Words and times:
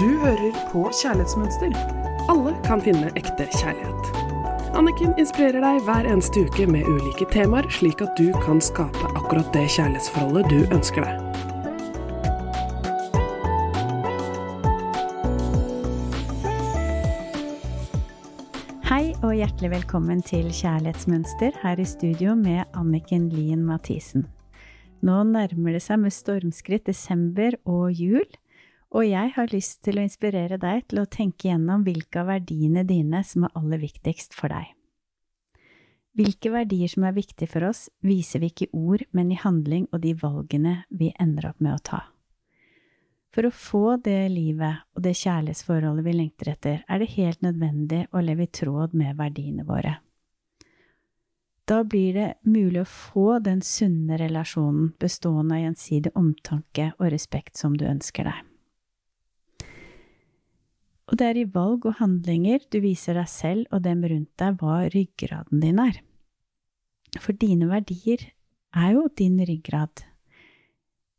Du 0.00 0.08
hører 0.16 0.54
på 0.72 0.86
Kjærlighetsmønster. 0.96 1.74
Alle 2.32 2.54
kan 2.64 2.80
finne 2.80 3.10
ekte 3.20 3.44
kjærlighet. 3.52 4.06
Anniken 4.72 5.12
inspirerer 5.20 5.60
deg 5.60 5.82
hver 5.84 6.08
eneste 6.08 6.46
uke 6.46 6.64
med 6.72 6.88
ulike 6.88 7.26
temaer, 7.28 7.68
slik 7.68 8.00
at 8.00 8.16
du 8.16 8.30
kan 8.40 8.64
skape 8.64 9.10
akkurat 9.10 9.52
det 9.52 9.66
kjærlighetsforholdet 9.76 10.48
du 10.48 10.72
ønsker 10.72 11.04
deg. 11.04 11.20
Hei 18.88 19.12
og 19.20 19.36
hjertelig 19.36 19.74
velkommen 19.76 20.24
til 20.24 20.48
Kjærlighetsmønster 20.48 21.60
her 21.60 21.76
i 21.76 21.84
studio 21.84 22.32
med 22.40 22.64
Anniken 22.72 23.28
Lien 23.36 23.68
Mathisen. 23.68 24.30
Nå 25.04 25.26
nærmer 25.28 25.76
det 25.76 25.84
seg 25.84 26.00
med 26.00 26.16
stormskritt 26.16 26.88
desember 26.88 27.60
og 27.68 27.92
jul, 27.92 28.24
og 28.90 29.06
jeg 29.06 29.32
har 29.36 29.52
lyst 29.52 29.82
til 29.86 29.98
å 29.98 30.04
inspirere 30.04 30.58
deg 30.58 30.88
til 30.90 31.02
å 31.02 31.08
tenke 31.10 31.48
gjennom 31.48 31.84
hvilke 31.86 32.22
av 32.22 32.30
verdiene 32.32 32.82
dine 32.86 33.22
som 33.26 33.46
er 33.46 33.54
aller 33.58 33.82
viktigst 33.82 34.34
for 34.34 34.50
deg. 34.50 34.72
Hvilke 36.18 36.50
verdier 36.50 36.90
som 36.90 37.06
er 37.06 37.14
viktige 37.14 37.48
for 37.52 37.68
oss, 37.68 37.84
viser 38.02 38.42
vi 38.42 38.50
ikke 38.50 38.66
i 38.66 38.72
ord, 38.74 39.04
men 39.14 39.30
i 39.30 39.38
handling 39.38 39.86
og 39.92 40.02
de 40.02 40.16
valgene 40.18 40.80
vi 40.90 41.12
ender 41.22 41.52
opp 41.52 41.62
med 41.62 41.76
å 41.76 41.84
ta. 41.86 42.00
For 43.30 43.46
å 43.46 43.54
få 43.54 43.94
det 44.02 44.24
livet 44.34 44.82
og 44.96 45.04
det 45.06 45.14
kjærlighetsforholdet 45.20 46.06
vi 46.08 46.16
lengter 46.16 46.50
etter, 46.50 46.82
er 46.90 46.98
det 46.98 47.12
helt 47.14 47.46
nødvendig 47.46 48.08
å 48.10 48.24
leve 48.26 48.48
i 48.48 48.50
tråd 48.50 48.96
med 48.98 49.14
verdiene 49.22 49.66
våre. 49.68 50.00
Da 51.70 51.84
blir 51.86 52.16
det 52.16 52.28
mulig 52.42 52.82
å 52.82 52.90
få 52.90 53.38
den 53.38 53.62
sunne 53.62 54.18
relasjonen 54.18 54.90
bestående 54.98 55.60
av 55.60 55.68
gjensidig 55.68 56.10
omtanke 56.18 56.90
og 56.98 57.12
respekt 57.14 57.60
som 57.60 57.78
du 57.78 57.86
ønsker 57.86 58.26
deg. 58.26 58.49
Og 61.10 61.18
det 61.18 61.26
er 61.26 61.40
i 61.40 61.48
valg 61.50 61.88
og 61.90 61.98
handlinger 61.98 62.62
du 62.70 62.78
viser 62.84 63.18
deg 63.18 63.26
selv 63.30 63.74
og 63.74 63.82
dem 63.82 64.04
rundt 64.06 64.30
deg 64.38 64.60
hva 64.60 64.84
ryggraden 64.94 65.62
din 65.62 65.80
er. 65.82 65.98
For 67.18 67.34
dine 67.34 67.66
verdier 67.70 68.28
er 68.78 68.92
jo 68.94 69.08
din 69.18 69.40
ryggrad. 69.42 70.04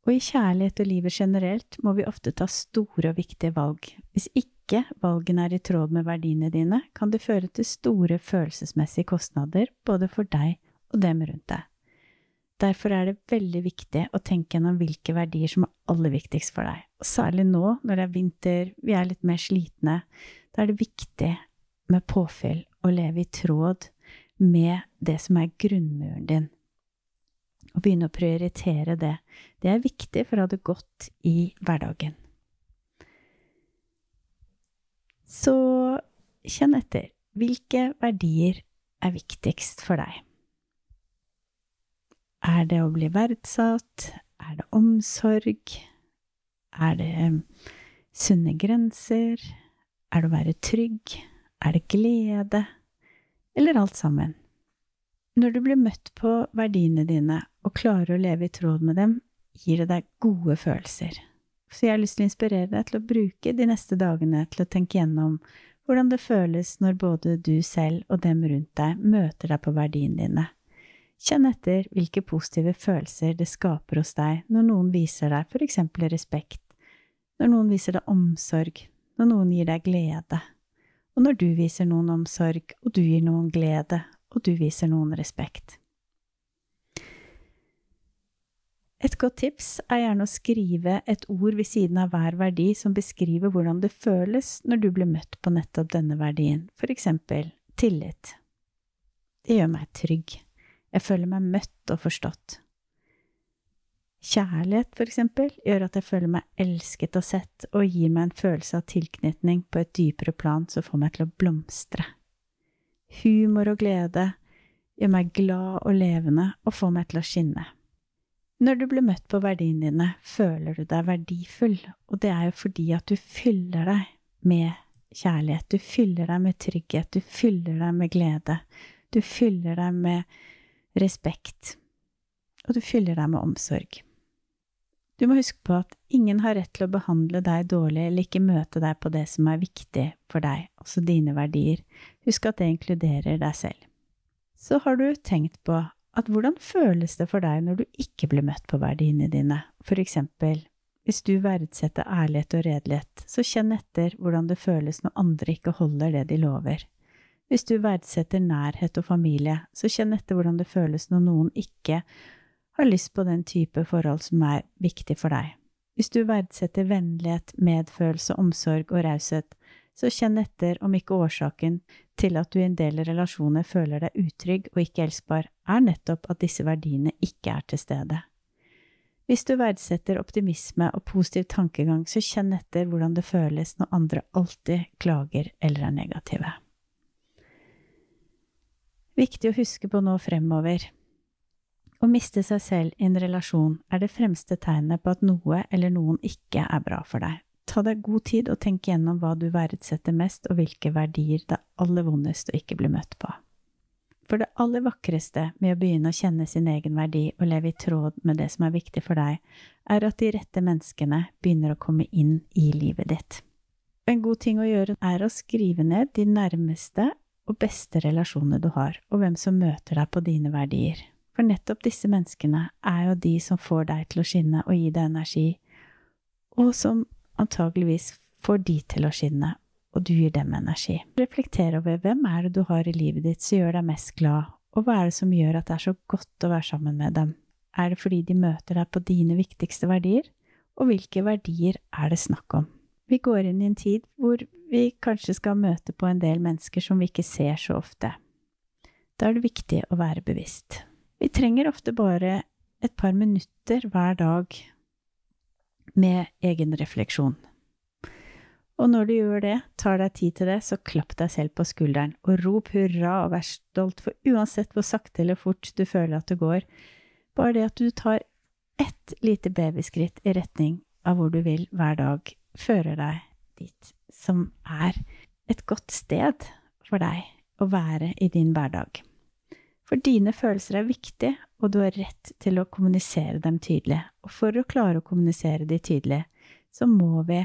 Og 0.07 0.15
i 0.15 0.21
kjærlighet 0.23 0.79
og 0.81 0.87
livet 0.87 1.13
generelt 1.13 1.77
må 1.83 1.93
vi 1.97 2.07
ofte 2.07 2.31
ta 2.31 2.47
store 2.49 3.11
og 3.11 3.19
viktige 3.19 3.53
valg. 3.53 3.91
Hvis 4.15 4.29
ikke 4.33 4.85
valgene 5.03 5.45
er 5.45 5.57
i 5.57 5.61
tråd 5.61 5.91
med 5.93 6.07
verdiene 6.07 6.49
dine, 6.53 6.79
kan 6.95 7.11
det 7.11 7.21
føre 7.21 7.51
til 7.51 7.67
store 7.67 8.17
følelsesmessige 8.17 9.11
kostnader 9.11 9.69
både 9.85 10.07
for 10.09 10.25
deg 10.31 10.55
og 10.95 11.03
dem 11.03 11.21
rundt 11.27 11.47
deg. 11.51 11.67
Derfor 12.61 12.93
er 12.93 13.07
det 13.09 13.31
veldig 13.31 13.63
viktig 13.65 14.03
å 14.13 14.21
tenke 14.21 14.57
gjennom 14.57 14.77
hvilke 14.77 15.15
verdier 15.17 15.49
som 15.49 15.65
er 15.65 15.73
aller 15.89 16.13
viktigst 16.13 16.53
for 16.53 16.67
deg. 16.67 16.83
Og 17.01 17.07
særlig 17.09 17.47
nå 17.49 17.63
når 17.81 17.97
det 17.97 18.05
er 18.05 18.13
vinter, 18.13 18.71
vi 18.85 18.93
er 18.97 19.09
litt 19.09 19.25
mer 19.25 19.41
slitne, 19.41 20.01
da 20.53 20.61
er 20.61 20.69
det 20.69 20.81
viktig 20.81 21.31
med 21.91 22.05
påfyll 22.11 22.61
og 22.85 22.93
leve 22.93 23.23
i 23.23 23.29
tråd 23.33 23.89
med 24.41 24.85
det 25.01 25.17
som 25.21 25.37
er 25.41 25.53
grunnmuren 25.61 26.25
din 26.29 26.49
og 27.71 27.83
begynne 27.85 28.09
å 28.09 28.13
prioritere 28.13 28.97
det. 28.99 29.13
Det 29.63 29.69
er 29.71 29.83
viktig 29.83 30.25
for 30.27 30.39
å 30.39 30.45
ha 30.45 30.51
det 30.51 30.59
godt 30.67 31.07
i 31.27 31.53
hverdagen. 31.63 32.17
Så 35.23 35.55
kjenn 36.43 36.75
etter. 36.75 37.11
Hvilke 37.37 37.93
verdier 38.03 38.59
er 38.99 39.15
viktigst 39.15 39.85
for 39.85 40.01
deg? 40.01 40.19
Er 42.41 42.65
det 42.65 42.79
å 42.81 42.89
bli 42.89 43.05
verdsatt? 43.13 44.11
Er 44.41 44.55
det 44.57 44.65
omsorg? 44.73 45.75
Er 46.73 46.95
det 46.97 47.11
sunne 48.11 48.55
grenser? 48.57 49.41
Er 50.09 50.23
det 50.23 50.29
å 50.29 50.33
være 50.33 50.55
trygg? 50.57 51.19
Er 51.61 51.77
det 51.77 51.85
glede? 51.93 52.63
Eller 53.53 53.77
alt 53.77 53.95
sammen? 53.99 54.33
Når 55.37 55.53
du 55.53 55.59
blir 55.63 55.77
møtt 55.79 56.09
på 56.17 56.31
verdiene 56.57 57.05
dine 57.07 57.43
og 57.61 57.75
klarer 57.77 58.15
å 58.15 58.21
leve 58.21 58.49
i 58.49 58.53
tråd 58.53 58.81
med 58.83 58.97
dem, 58.97 59.19
gir 59.53 59.83
det 59.83 59.91
deg 59.91 60.07
gode 60.23 60.57
følelser. 60.57 61.13
Så 61.71 61.85
jeg 61.85 61.93
har 61.93 62.01
lyst 62.01 62.17
til 62.17 62.25
å 62.25 62.29
inspirere 62.31 62.71
deg 62.71 62.87
til 62.89 62.97
å 62.97 63.05
bruke 63.13 63.53
de 63.55 63.67
neste 63.69 63.95
dagene 63.99 64.43
til 64.51 64.65
å 64.65 64.67
tenke 64.67 64.97
gjennom 64.97 65.37
hvordan 65.85 66.09
det 66.11 66.19
føles 66.23 66.73
når 66.81 66.97
både 66.99 67.37
du 67.37 67.61
selv 67.63 68.03
og 68.09 68.25
dem 68.25 68.41
rundt 68.47 68.73
deg 68.79 68.99
møter 68.99 69.53
deg 69.53 69.61
på 69.63 69.75
verdiene 69.77 70.25
dine. 70.25 70.47
Kjenn 71.21 71.45
etter 71.45 71.85
hvilke 71.93 72.23
positive 72.25 72.73
følelser 72.73 73.35
det 73.37 73.45
skaper 73.49 74.01
hos 74.01 74.15
deg 74.17 74.41
når 74.49 74.65
noen 74.71 74.87
viser 74.93 75.29
deg 75.29 75.51
for 75.51 75.61
eksempel 75.61 76.07
respekt, 76.09 76.63
når 77.37 77.51
noen 77.51 77.69
viser 77.69 77.99
deg 77.99 78.09
omsorg, 78.09 78.87
når 79.21 79.29
noen 79.29 79.51
gir 79.53 79.69
deg 79.69 79.85
glede, 79.85 80.41
og 81.13 81.27
når 81.27 81.37
du 81.37 81.51
viser 81.59 81.85
noen 81.85 82.09
omsorg 82.15 82.73
og 82.81 82.89
du 82.95 83.03
gir 83.03 83.21
noen 83.27 83.51
glede 83.53 84.01
og 84.31 84.41
du 84.47 84.55
viser 84.57 84.89
noen 84.89 85.13
respekt. 85.19 85.77
Et 89.01 89.13
godt 89.17 89.39
tips 89.41 89.79
er 89.89 90.03
gjerne 90.03 90.25
å 90.25 90.29
skrive 90.29 90.99
et 91.09 91.23
ord 91.29 91.55
ved 91.57 91.65
siden 91.65 91.97
av 92.01 92.13
hver 92.13 92.37
verdi 92.37 92.71
som 92.77 92.93
beskriver 92.97 93.53
hvordan 93.53 93.81
det 93.81 93.93
føles 93.93 94.59
når 94.65 94.81
du 94.83 94.93
blir 94.93 95.09
møtt 95.09 95.37
på 95.41 95.53
nettopp 95.53 95.89
denne 95.93 96.17
verdien, 96.17 96.67
for 96.77 96.93
eksempel 96.93 97.49
tillit. 97.81 98.37
Det 99.45 99.57
gjør 99.57 99.73
meg 99.73 99.89
trygg. 99.97 100.41
Jeg 100.91 101.05
føler 101.05 101.29
meg 101.31 101.47
møtt 101.55 101.93
og 101.93 102.01
forstått. 102.03 102.59
Kjærlighet, 104.21 104.91
for 104.93 105.09
eksempel, 105.09 105.49
gjør 105.65 105.87
at 105.87 105.95
jeg 105.97 106.05
føler 106.05 106.29
meg 106.29 106.61
elsket 106.61 107.17
og 107.17 107.25
sett, 107.25 107.65
og 107.73 107.87
gir 107.87 108.11
meg 108.13 108.27
en 108.27 108.35
følelse 108.37 108.77
av 108.77 108.85
tilknytning 108.91 109.63
på 109.73 109.81
et 109.81 109.93
dypere 109.97 110.33
plan 110.35 110.67
som 110.69 110.85
får 110.85 111.01
meg 111.01 111.15
til 111.15 111.25
å 111.25 111.31
blomstre. 111.41 112.05
Humor 113.23 113.73
og 113.73 113.81
glede 113.81 114.27
gjør 115.01 115.13
meg 115.15 115.31
glad 115.33 115.79
og 115.81 115.97
levende 115.97 116.51
og 116.61 116.75
får 116.77 116.93
meg 116.93 117.09
til 117.09 117.21
å 117.21 117.25
skinne. 117.25 117.65
Når 118.61 118.77
du 118.77 118.85
blir 118.91 119.01
møtt 119.01 119.25
på 119.25 119.41
verdiene 119.41 119.89
dine, 119.89 120.11
føler 120.21 120.77
du 120.77 120.85
deg 120.85 121.07
verdifull, 121.07 121.79
og 122.13 122.21
det 122.21 122.29
er 122.29 122.45
jo 122.51 122.57
fordi 122.59 122.91
at 122.93 123.09
du 123.09 123.17
fyller 123.17 123.89
deg 123.89 124.11
med 124.45 124.69
kjærlighet, 125.17 125.65
du 125.65 125.81
fyller 125.81 126.29
deg 126.29 126.43
med 126.45 126.59
trygghet, 126.61 127.09
du 127.09 127.25
fyller 127.25 127.81
deg 127.81 127.97
med 127.97 128.13
glede, 128.13 128.59
du 129.09 129.17
fyller 129.25 129.81
deg 129.81 129.97
med 129.97 130.41
respekt, 130.99 131.75
og 132.67 132.75
du 132.77 132.81
fyller 132.83 133.17
deg 133.17 133.31
med 133.31 133.41
omsorg. 133.41 134.01
Du 135.21 135.27
må 135.29 135.37
huske 135.37 135.59
på 135.61 135.75
at 135.83 135.93
ingen 136.09 136.39
har 136.41 136.55
rett 136.57 136.71
til 136.73 136.87
å 136.87 136.93
behandle 136.95 137.43
deg 137.45 137.67
dårlig 137.69 138.07
eller 138.07 138.25
ikke 138.25 138.41
møte 138.41 138.81
deg 138.81 138.97
på 139.03 139.11
det 139.13 139.27
som 139.29 139.47
er 139.51 139.61
viktig 139.61 140.07
for 140.33 140.41
deg, 140.41 140.65
altså 140.81 141.03
dine 141.05 141.35
verdier. 141.37 141.83
Husk 142.25 142.47
at 142.49 142.57
det 142.57 142.71
inkluderer 142.73 143.37
deg 143.41 143.57
selv. 143.57 143.77
Så 144.57 144.79
har 144.81 144.97
du 144.97 145.11
tenkt 145.21 145.59
på 145.67 145.77
at 146.17 146.27
hvordan 146.27 146.57
føles 146.57 147.15
det 147.19 147.29
for 147.29 147.45
deg 147.45 147.61
når 147.67 147.81
du 147.81 148.01
ikke 148.01 148.31
blir 148.33 148.45
møtt 148.45 148.65
på 148.69 148.81
verdiene 148.81 149.29
dine, 149.31 149.61
for 149.85 150.01
eksempel 150.01 150.65
hvis 151.05 151.23
du 151.25 151.35
verdsetter 151.41 152.05
ærlighet 152.05 152.55
og 152.57 152.65
redelighet, 152.67 153.23
så 153.25 153.45
kjenn 153.45 153.73
etter 153.73 154.13
hvordan 154.21 154.49
det 154.51 154.59
føles 154.61 155.01
når 155.01 155.15
andre 155.17 155.55
ikke 155.55 155.73
holder 155.79 156.13
det 156.17 156.27
de 156.29 156.37
lover. 156.43 156.83
Hvis 157.51 157.65
du 157.67 157.73
verdsetter 157.83 158.39
nærhet 158.39 158.95
og 158.95 159.03
familie, 159.03 159.57
så 159.75 159.89
kjenn 159.91 160.13
etter 160.15 160.37
hvordan 160.37 160.55
det 160.61 160.69
føles 160.71 161.09
når 161.11 161.23
noen 161.25 161.49
ikke 161.51 161.97
har 162.79 162.87
lyst 162.87 163.11
på 163.11 163.25
den 163.27 163.43
type 163.43 163.83
forhold 163.89 164.21
som 164.23 164.45
er 164.47 164.63
viktig 164.79 165.17
for 165.19 165.35
deg. 165.35 165.49
Hvis 165.99 166.13
du 166.15 166.21
verdsetter 166.29 166.87
vennlighet, 166.87 167.51
medfølelse, 167.59 168.37
omsorg 168.39 168.95
og 168.95 169.03
raushet, 169.03 169.51
så 169.91 170.07
kjenn 170.07 170.39
etter 170.39 170.79
om 170.79 170.95
ikke 170.95 171.19
årsaken 171.25 171.81
til 172.15 172.39
at 172.39 172.53
du 172.55 172.61
i 172.61 172.65
en 172.69 172.79
del 172.79 173.03
relasjoner 173.03 173.67
føler 173.67 174.05
deg 174.05 174.15
utrygg 174.23 174.71
og 174.71 174.83
ikke 174.85 175.09
elskbar, 175.09 175.51
er 175.67 175.83
nettopp 175.83 176.31
at 176.31 176.39
disse 176.47 176.63
verdiene 176.63 177.11
ikke 177.19 177.57
er 177.57 177.67
til 177.67 177.83
stede. 177.83 178.23
Hvis 179.27 179.43
du 179.43 179.57
verdsetter 179.59 180.23
optimisme 180.23 180.87
og 180.95 181.03
positiv 181.03 181.51
tankegang, 181.51 182.07
så 182.07 182.23
kjenn 182.23 182.55
etter 182.55 182.87
hvordan 182.87 183.19
det 183.19 183.27
føles 183.27 183.75
når 183.75 183.95
andre 183.99 184.27
alltid 184.31 184.87
klager 185.03 185.51
eller 185.59 185.89
er 185.91 185.97
negative. 185.99 186.59
Viktig 189.21 189.51
å 189.51 189.57
huske 189.59 189.85
på 189.91 190.01
nå 190.01 190.15
fremover. 190.17 190.87
Å 192.01 192.07
miste 192.09 192.41
seg 192.41 192.61
selv 192.65 192.97
i 192.97 193.05
en 193.05 193.19
relasjon 193.21 193.75
er 193.93 194.01
det 194.01 194.09
fremste 194.09 194.57
tegnet 194.57 195.03
på 195.03 195.13
at 195.13 195.21
noe 195.21 195.61
eller 195.69 195.93
noen 195.93 196.17
ikke 196.25 196.63
er 196.65 196.81
bra 196.81 197.03
for 197.05 197.21
deg, 197.21 197.37
Ta 197.71 197.79
deg 197.87 198.01
god 198.03 198.25
tid 198.27 198.49
og 198.51 198.57
tenk 198.59 198.89
gjennom 198.89 199.21
hva 199.21 199.29
du 199.39 199.45
verdsetter 199.53 200.11
mest, 200.11 200.49
og 200.51 200.57
hvilke 200.59 200.89
verdier 200.91 201.39
det 201.47 201.55
er 201.55 201.63
aller 201.79 202.03
vondest 202.03 202.49
å 202.51 202.57
ikke 202.57 202.75
bli 202.81 202.89
møtt 202.91 203.15
på. 203.21 203.29
For 204.27 204.41
det 204.41 204.49
aller 204.59 204.83
vakreste 204.83 205.45
med 205.63 205.75
å 205.75 205.79
begynne 205.79 206.11
å 206.11 206.17
kjenne 206.17 206.47
sin 206.47 206.67
egen 206.67 206.99
verdi 206.99 207.29
og 207.37 207.47
leve 207.47 207.71
i 207.71 207.77
tråd 207.85 208.19
med 208.27 208.41
det 208.43 208.49
som 208.51 208.65
er 208.67 208.75
viktig 208.75 209.03
for 209.05 209.19
deg, 209.19 209.39
er 209.87 210.07
at 210.07 210.19
de 210.19 210.33
rette 210.35 210.63
menneskene 210.63 211.21
begynner 211.39 211.75
å 211.75 211.79
komme 211.79 212.09
inn 212.11 212.41
i 212.59 212.73
livet 212.75 213.07
ditt. 213.11 213.39
En 214.03 214.19
god 214.19 214.41
ting 214.43 214.59
å 214.59 214.67
gjøre 214.67 214.97
er 214.99 215.23
å 215.23 215.31
skrive 215.31 215.85
ned 215.87 216.11
de 216.17 216.27
nærmeste 216.27 217.07
og 217.51 217.59
beste 217.59 217.99
relasjonene 218.03 218.61
du 218.63 218.69
har, 218.75 218.97
og 219.11 219.21
hvem 219.21 219.35
som 219.39 219.59
møter 219.59 219.99
deg 219.99 220.11
på 220.11 220.23
dine 220.23 220.51
verdier. 220.53 220.99
For 221.35 221.47
nettopp 221.47 221.83
disse 221.85 222.09
menneskene 222.11 222.67
er 222.87 223.01
jo 223.09 223.17
de 223.25 223.33
som 223.43 223.59
får 223.59 223.89
deg 223.91 224.07
til 224.11 224.23
å 224.23 224.27
skinne 224.27 224.63
og 224.65 224.75
gi 224.75 224.89
deg 224.91 225.09
energi, 225.11 225.47
og 226.59 226.73
som 226.75 227.05
antageligvis 227.41 228.13
får 228.43 228.63
de 228.67 228.77
til 228.93 229.07
å 229.07 229.13
skinne, 229.15 229.53
og 229.91 230.05
du 230.07 230.13
gir 230.15 230.31
dem 230.35 230.53
energi. 230.55 231.01
Reflekter 231.19 231.77
over 231.79 231.99
hvem 232.03 232.25
er 232.29 232.47
det 232.47 232.55
du 232.55 232.63
har 232.67 232.87
i 232.87 232.95
livet 232.95 233.25
ditt 233.27 233.43
som 233.43 233.59
gjør 233.59 233.79
deg 233.79 233.87
mest 233.91 234.15
glad, 234.19 234.51
og 234.71 234.87
hva 234.87 235.01
er 235.01 235.09
det 235.09 235.17
som 235.17 235.31
gjør 235.35 235.59
at 235.59 235.67
det 235.67 235.77
er 235.77 235.85
så 235.89 235.95
godt 236.11 236.47
å 236.47 236.51
være 236.51 236.69
sammen 236.71 236.99
med 236.99 237.17
dem? 237.17 237.33
Er 237.79 237.91
det 237.91 238.01
fordi 238.01 238.21
de 238.27 238.35
møter 238.35 238.79
deg 238.79 238.91
på 238.91 239.03
dine 239.07 239.37
viktigste 239.39 239.87
verdier? 239.91 240.27
Og 240.79 240.87
hvilke 240.87 241.23
verdier 241.23 241.79
er 241.91 242.11
det 242.11 242.19
snakk 242.19 242.55
om? 242.59 242.67
Vi 243.11 243.19
går 243.19 243.43
inn 243.49 243.59
i 243.59 243.67
en 243.67 243.75
tid 243.75 244.05
hvor 244.15 244.39
vi 244.71 244.85
kanskje 245.03 245.35
skal 245.35 245.59
møte 245.59 245.91
på 245.91 246.07
en 246.07 246.21
del 246.21 246.39
mennesker 246.39 246.83
som 246.83 247.01
vi 247.01 247.09
ikke 247.11 247.25
ser 247.27 247.59
så 247.59 247.75
ofte. 247.81 248.13
Da 249.19 249.27
er 249.27 249.35
det 249.35 249.43
viktig 249.43 249.81
å 249.91 249.99
være 249.99 250.23
bevisst. 250.23 250.85
Vi 251.19 251.27
trenger 251.27 251.67
ofte 251.67 251.91
bare 251.91 252.41
et 252.81 252.95
par 252.95 253.11
minutter 253.11 253.83
hver 253.91 254.15
dag 254.17 254.55
med 255.93 256.31
egen 256.39 256.77
refleksjon. 256.79 257.35
Og 258.81 258.89
når 258.89 259.05
du 259.05 259.13
gjør 259.13 259.43
det, 259.43 259.57
tar 259.77 259.99
deg 259.99 260.15
tid 260.17 260.39
til 260.39 260.49
det, 260.49 260.61
så 260.65 260.79
klapp 260.79 261.13
deg 261.19 261.29
selv 261.35 261.53
på 261.53 261.67
skulderen 261.67 262.15
og 262.23 262.39
rop 262.45 262.71
hurra 262.73 263.19
og 263.25 263.35
vær 263.35 263.45
stolt, 263.45 264.01
for 264.01 264.15
uansett 264.25 264.71
hvor 264.73 264.87
sakte 264.87 265.21
eller 265.21 265.37
fort 265.37 265.75
du 265.75 265.83
føler 265.85 266.17
at 266.17 266.31
det 266.31 266.39
går, 266.41 266.63
bare 267.37 267.59
det 267.59 267.67
at 267.67 267.77
du 267.77 267.91
tar 267.91 268.23
ett 268.81 269.13
lite 269.21 269.51
babyskritt 269.53 270.23
i 270.23 270.33
retning 270.33 270.79
av 271.05 271.19
hvor 271.19 271.29
du 271.29 271.43
vil 271.45 271.67
hver 271.75 271.99
dag, 271.99 272.33
fører 272.57 272.97
deg 272.99 273.21
dit 273.61 273.93
som 274.13 274.49
er 274.65 274.97
et 275.51 275.63
godt 275.69 275.91
sted 275.93 276.47
for 276.87 277.01
deg 277.01 277.23
å 277.61 277.67
være 277.71 278.13
i 278.17 278.29
din 278.33 278.53
hverdag. 278.55 279.03
For 279.87 279.99
dine 279.99 280.31
følelser 280.31 280.79
er 280.79 280.87
viktige, 280.87 281.35
og 281.59 281.73
du 281.73 281.81
har 281.83 281.95
rett 281.97 282.31
til 282.39 282.61
å 282.61 282.67
kommunisere 282.71 283.41
dem 283.43 283.59
tydelig. 283.59 283.99
Og 284.23 284.31
for 284.31 284.55
å 284.55 284.63
klare 284.63 285.01
å 285.01 285.05
kommunisere 285.05 285.67
de 285.67 285.81
tydelig, 285.83 286.23
så 286.71 286.87
må 286.87 287.25
vi 287.27 287.41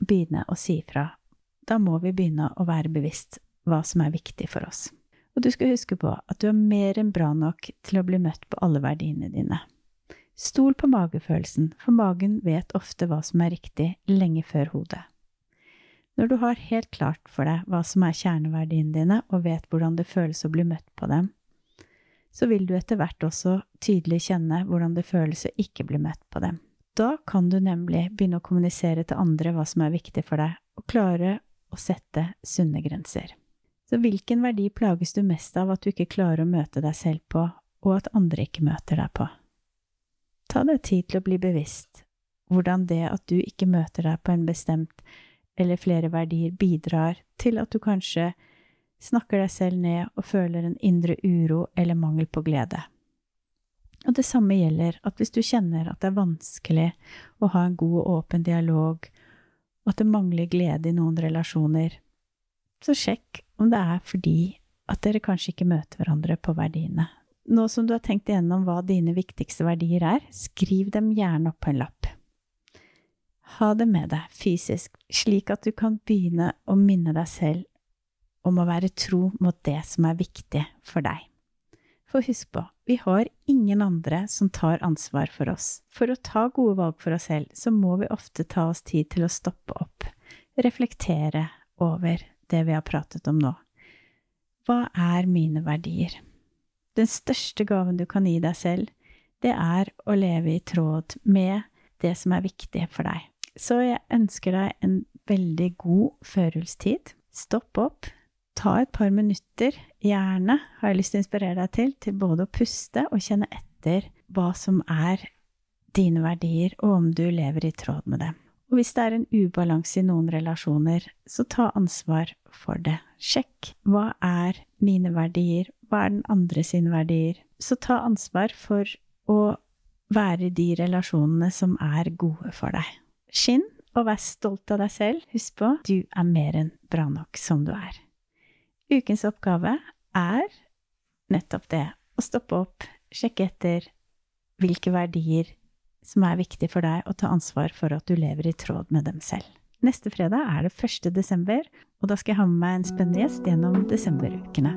begynne 0.00 0.42
å 0.50 0.58
si 0.58 0.80
fra. 0.88 1.06
Da 1.64 1.78
må 1.78 2.00
vi 2.02 2.12
begynne 2.12 2.50
å 2.58 2.66
være 2.66 2.90
bevisst 2.92 3.38
hva 3.64 3.80
som 3.86 4.02
er 4.04 4.12
viktig 4.12 4.48
for 4.50 4.66
oss. 4.66 4.88
Og 5.34 5.46
du 5.46 5.50
skal 5.54 5.72
huske 5.72 5.96
på 5.98 6.10
at 6.10 6.40
du 6.42 6.48
er 6.50 6.58
mer 6.58 6.98
enn 7.00 7.14
bra 7.14 7.32
nok 7.34 7.70
til 7.86 8.00
å 8.00 8.04
bli 8.06 8.20
møtt 8.22 8.44
på 8.50 8.58
alle 8.62 8.82
verdiene 8.82 9.30
dine. 9.32 9.62
Stol 10.34 10.74
på 10.74 10.88
magefølelsen, 10.90 11.72
for 11.78 11.94
magen 11.94 12.40
vet 12.42 12.74
ofte 12.74 13.06
hva 13.06 13.20
som 13.22 13.42
er 13.44 13.54
riktig 13.54 13.94
lenge 14.10 14.42
før 14.42 14.72
hodet. 14.72 15.04
Når 16.18 16.30
du 16.30 16.36
har 16.42 16.58
helt 16.70 16.90
klart 16.94 17.22
for 17.30 17.46
deg 17.46 17.66
hva 17.70 17.82
som 17.86 18.04
er 18.06 18.14
kjerneverdiene 18.14 18.94
dine, 18.94 19.22
og 19.30 19.46
vet 19.46 19.66
hvordan 19.70 19.96
det 19.98 20.06
føles 20.10 20.44
å 20.46 20.50
bli 20.50 20.66
møtt 20.66 20.86
på 20.98 21.08
dem, 21.10 21.30
så 22.34 22.48
vil 22.50 22.66
du 22.66 22.74
etter 22.74 22.98
hvert 22.98 23.22
også 23.22 23.60
tydelig 23.82 24.24
kjenne 24.26 24.64
hvordan 24.66 24.96
det 24.96 25.06
føles 25.06 25.46
å 25.46 25.54
ikke 25.54 25.86
bli 25.86 26.00
møtt 26.02 26.22
på 26.34 26.42
dem. 26.42 26.58
Da 26.98 27.16
kan 27.26 27.48
du 27.50 27.60
nemlig 27.62 28.08
begynne 28.14 28.38
å 28.38 28.46
kommunisere 28.46 29.04
til 29.06 29.18
andre 29.18 29.54
hva 29.54 29.66
som 29.66 29.82
er 29.86 29.94
viktig 29.94 30.22
for 30.26 30.42
deg, 30.42 30.58
og 30.78 30.86
klare 30.90 31.38
å 31.70 31.78
sette 31.78 32.32
sunne 32.42 32.82
grenser. 32.82 33.34
Så 33.90 33.98
hvilken 34.02 34.42
verdi 34.42 34.68
plages 34.70 35.14
du 35.14 35.22
mest 35.26 35.56
av 35.58 35.70
at 35.74 35.82
du 35.82 35.90
ikke 35.90 36.10
klarer 36.10 36.42
å 36.42 36.50
møte 36.50 36.82
deg 36.82 36.94
selv 36.98 37.22
på, 37.30 37.46
og 37.84 37.96
at 37.98 38.10
andre 38.14 38.46
ikke 38.46 38.66
møter 38.66 38.98
deg 39.02 39.14
på? 39.14 39.28
Ta 40.48 40.64
deg 40.64 40.82
tid 40.82 41.08
til 41.08 41.20
å 41.20 41.26
bli 41.26 41.38
bevisst 41.40 42.04
hvordan 42.52 42.86
det 42.86 43.02
at 43.08 43.22
du 43.30 43.38
ikke 43.40 43.66
møter 43.66 44.06
deg 44.06 44.20
på 44.22 44.34
en 44.34 44.44
bestemt 44.46 45.04
eller 45.56 45.78
flere 45.80 46.10
verdier, 46.12 46.52
bidrar 46.52 47.20
til 47.40 47.58
at 47.62 47.70
du 47.72 47.78
kanskje 47.82 48.32
snakker 49.02 49.42
deg 49.42 49.52
selv 49.52 49.80
ned 49.80 50.10
og 50.14 50.26
føler 50.26 50.66
en 50.66 50.76
indre 50.80 51.16
uro 51.22 51.66
eller 51.76 51.98
mangel 51.98 52.26
på 52.26 52.42
glede. 52.46 52.82
Og 54.04 54.16
det 54.18 54.26
samme 54.26 54.56
gjelder 54.58 54.98
at 55.06 55.16
hvis 55.16 55.32
du 55.32 55.40
kjenner 55.40 55.88
at 55.88 56.00
det 56.02 56.10
er 56.10 56.18
vanskelig 56.18 56.90
å 57.40 57.48
ha 57.54 57.64
en 57.64 57.76
god 57.80 57.98
og 58.02 58.10
åpen 58.18 58.44
dialog, 58.44 59.08
og 59.84 59.92
at 59.92 60.00
det 60.00 60.08
mangler 60.08 60.50
glede 60.50 60.90
i 60.90 60.96
noen 60.96 61.16
relasjoner, 61.20 62.00
så 62.84 62.96
sjekk 62.96 63.44
om 63.60 63.70
det 63.72 63.80
er 63.80 64.00
fordi 64.04 64.38
at 64.92 65.00
dere 65.04 65.22
kanskje 65.24 65.54
ikke 65.54 65.68
møter 65.68 66.00
hverandre 66.00 66.36
på 66.36 66.52
verdiene. 66.56 67.08
Nå 67.44 67.68
som 67.68 67.86
du 67.86 67.92
har 67.92 68.00
tenkt 68.04 68.30
igjennom 68.30 68.64
hva 68.64 68.78
dine 68.86 69.12
viktigste 69.16 69.66
verdier 69.66 70.04
er, 70.14 70.24
skriv 70.32 70.88
dem 70.94 71.10
gjerne 71.12 71.52
opp 71.52 71.60
på 71.60 71.74
en 71.74 71.82
lapp. 71.82 72.08
Ha 73.58 73.74
det 73.76 73.86
med 73.86 74.08
deg 74.14 74.32
fysisk, 74.32 74.96
slik 75.12 75.52
at 75.52 75.66
du 75.66 75.72
kan 75.76 75.98
begynne 76.08 76.54
å 76.64 76.76
minne 76.78 77.12
deg 77.14 77.28
selv 77.28 78.48
om 78.48 78.58
å 78.58 78.66
være 78.68 78.90
tro 78.96 79.28
mot 79.44 79.56
det 79.64 79.80
som 79.86 80.08
er 80.08 80.18
viktig 80.18 80.64
for 80.84 81.04
deg. 81.04 81.20
For 82.08 82.24
husk 82.24 82.50
på, 82.54 82.62
vi 82.86 82.96
har 83.02 83.28
ingen 83.50 83.82
andre 83.82 84.24
som 84.28 84.48
tar 84.48 84.82
ansvar 84.86 85.30
for 85.32 85.50
oss. 85.50 85.82
For 85.90 86.08
å 86.10 86.16
ta 86.16 86.46
gode 86.48 86.78
valg 86.78 87.00
for 87.02 87.16
oss 87.16 87.28
selv, 87.30 87.50
så 87.52 87.72
må 87.74 87.96
vi 88.00 88.10
ofte 88.12 88.44
ta 88.44 88.68
oss 88.70 88.84
tid 88.86 89.10
til 89.12 89.26
å 89.26 89.32
stoppe 89.32 89.76
opp, 89.82 90.06
reflektere 90.56 91.48
over 91.82 92.22
det 92.50 92.62
vi 92.68 92.76
har 92.76 92.86
pratet 92.86 93.26
om 93.28 93.40
nå. 93.42 93.52
Hva 94.64 94.86
er 94.94 95.26
mine 95.28 95.64
verdier? 95.66 96.14
Den 96.94 97.08
største 97.10 97.66
gaven 97.66 97.98
du 97.98 98.06
kan 98.06 98.26
gi 98.28 98.38
deg 98.42 98.56
selv, 98.58 98.90
det 99.42 99.52
er 99.52 99.90
å 100.06 100.14
leve 100.16 100.54
i 100.54 100.62
tråd 100.64 101.16
med 101.24 101.66
det 102.02 102.14
som 102.18 102.34
er 102.36 102.44
viktig 102.44 102.86
for 102.92 103.06
deg. 103.08 103.26
Så 103.58 103.80
jeg 103.84 104.02
ønsker 104.14 104.54
deg 104.54 104.84
en 104.84 105.00
veldig 105.30 105.70
god 105.80 106.26
førjulstid. 106.26 107.14
Stopp 107.34 107.80
opp, 107.80 108.08
ta 108.54 108.78
et 108.82 108.92
par 108.94 109.10
minutter, 109.14 109.76
gjerne, 110.04 110.58
har 110.80 110.92
jeg 110.92 111.00
lyst 111.00 111.14
til 111.14 111.20
å 111.20 111.24
inspirere 111.24 111.58
deg 111.60 111.74
til, 111.74 111.94
til 112.02 112.18
både 112.18 112.46
å 112.46 112.52
puste 112.60 113.06
og 113.10 113.22
kjenne 113.22 113.50
etter 113.50 114.08
hva 114.34 114.52
som 114.56 114.80
er 114.90 115.22
dine 115.94 116.22
verdier, 116.24 116.74
og 116.82 116.96
om 116.98 117.10
du 117.14 117.26
lever 117.30 117.68
i 117.68 117.74
tråd 117.74 118.06
med 118.10 118.22
dem. 118.24 118.38
Og 118.72 118.80
hvis 118.80 118.94
det 118.96 119.02
er 119.04 119.14
en 119.14 119.26
ubalanse 119.30 120.00
i 120.00 120.06
noen 120.06 120.30
relasjoner, 120.32 121.04
så 121.30 121.44
ta 121.46 121.68
ansvar 121.78 122.32
for 122.50 122.80
det. 122.82 122.96
Sjekk 123.22 123.74
hva 123.86 124.12
er 124.24 124.58
mine 124.82 125.12
verdier, 125.14 125.68
hva 125.90 126.06
er 126.06 126.16
den 126.16 126.24
andre 126.32 126.64
sine 126.66 126.92
verdier. 126.92 127.38
Så 127.62 127.78
ta 127.80 128.00
ansvar 128.04 128.54
for 128.56 128.88
å 129.30 129.56
være 130.14 130.48
i 130.48 130.54
de 130.54 130.74
relasjonene 130.78 131.50
som 131.54 131.78
er 131.82 132.12
gode 132.18 132.52
for 132.56 132.74
deg. 132.74 132.86
Skinn 133.34 133.64
og 133.94 134.08
vær 134.08 134.20
stolt 134.20 134.70
av 134.74 134.82
deg 134.82 134.92
selv. 134.92 135.24
Husk 135.34 135.56
på, 135.60 135.70
du 135.86 136.04
er 136.04 136.28
mer 136.28 136.58
enn 136.58 136.72
bra 136.92 137.06
nok 137.10 137.38
som 137.40 137.64
du 137.66 137.72
er. 137.74 137.98
Ukens 138.92 139.24
oppgave 139.26 139.78
er 140.14 140.46
nettopp 141.32 141.68
det 141.72 141.86
å 142.14 142.22
stoppe 142.22 142.58
opp, 142.66 142.86
sjekke 143.14 143.48
etter 143.48 143.88
hvilke 144.62 144.92
verdier 144.94 145.48
som 146.04 146.26
er 146.28 146.38
viktige 146.38 146.70
for 146.70 146.84
deg, 146.84 147.02
og 147.08 147.16
ta 147.18 147.30
ansvar 147.32 147.72
for 147.74 147.94
at 147.96 148.04
du 148.06 148.14
lever 148.18 148.50
i 148.50 148.56
tråd 148.60 148.92
med 148.94 149.08
dem 149.08 149.22
selv. 149.24 149.48
Neste 149.84 150.12
fredag 150.12 150.46
er 150.52 150.68
det 150.68 150.72
1. 150.76 151.10
desember, 151.16 151.64
og 152.00 152.12
da 152.12 152.16
skal 152.20 152.34
jeg 152.34 152.42
ha 152.42 152.46
med 152.48 152.60
meg 152.60 152.78
en 152.78 152.88
spennende 152.92 153.24
gjest 153.24 153.48
gjennom 153.48 153.82
desemberukene. 153.88 154.76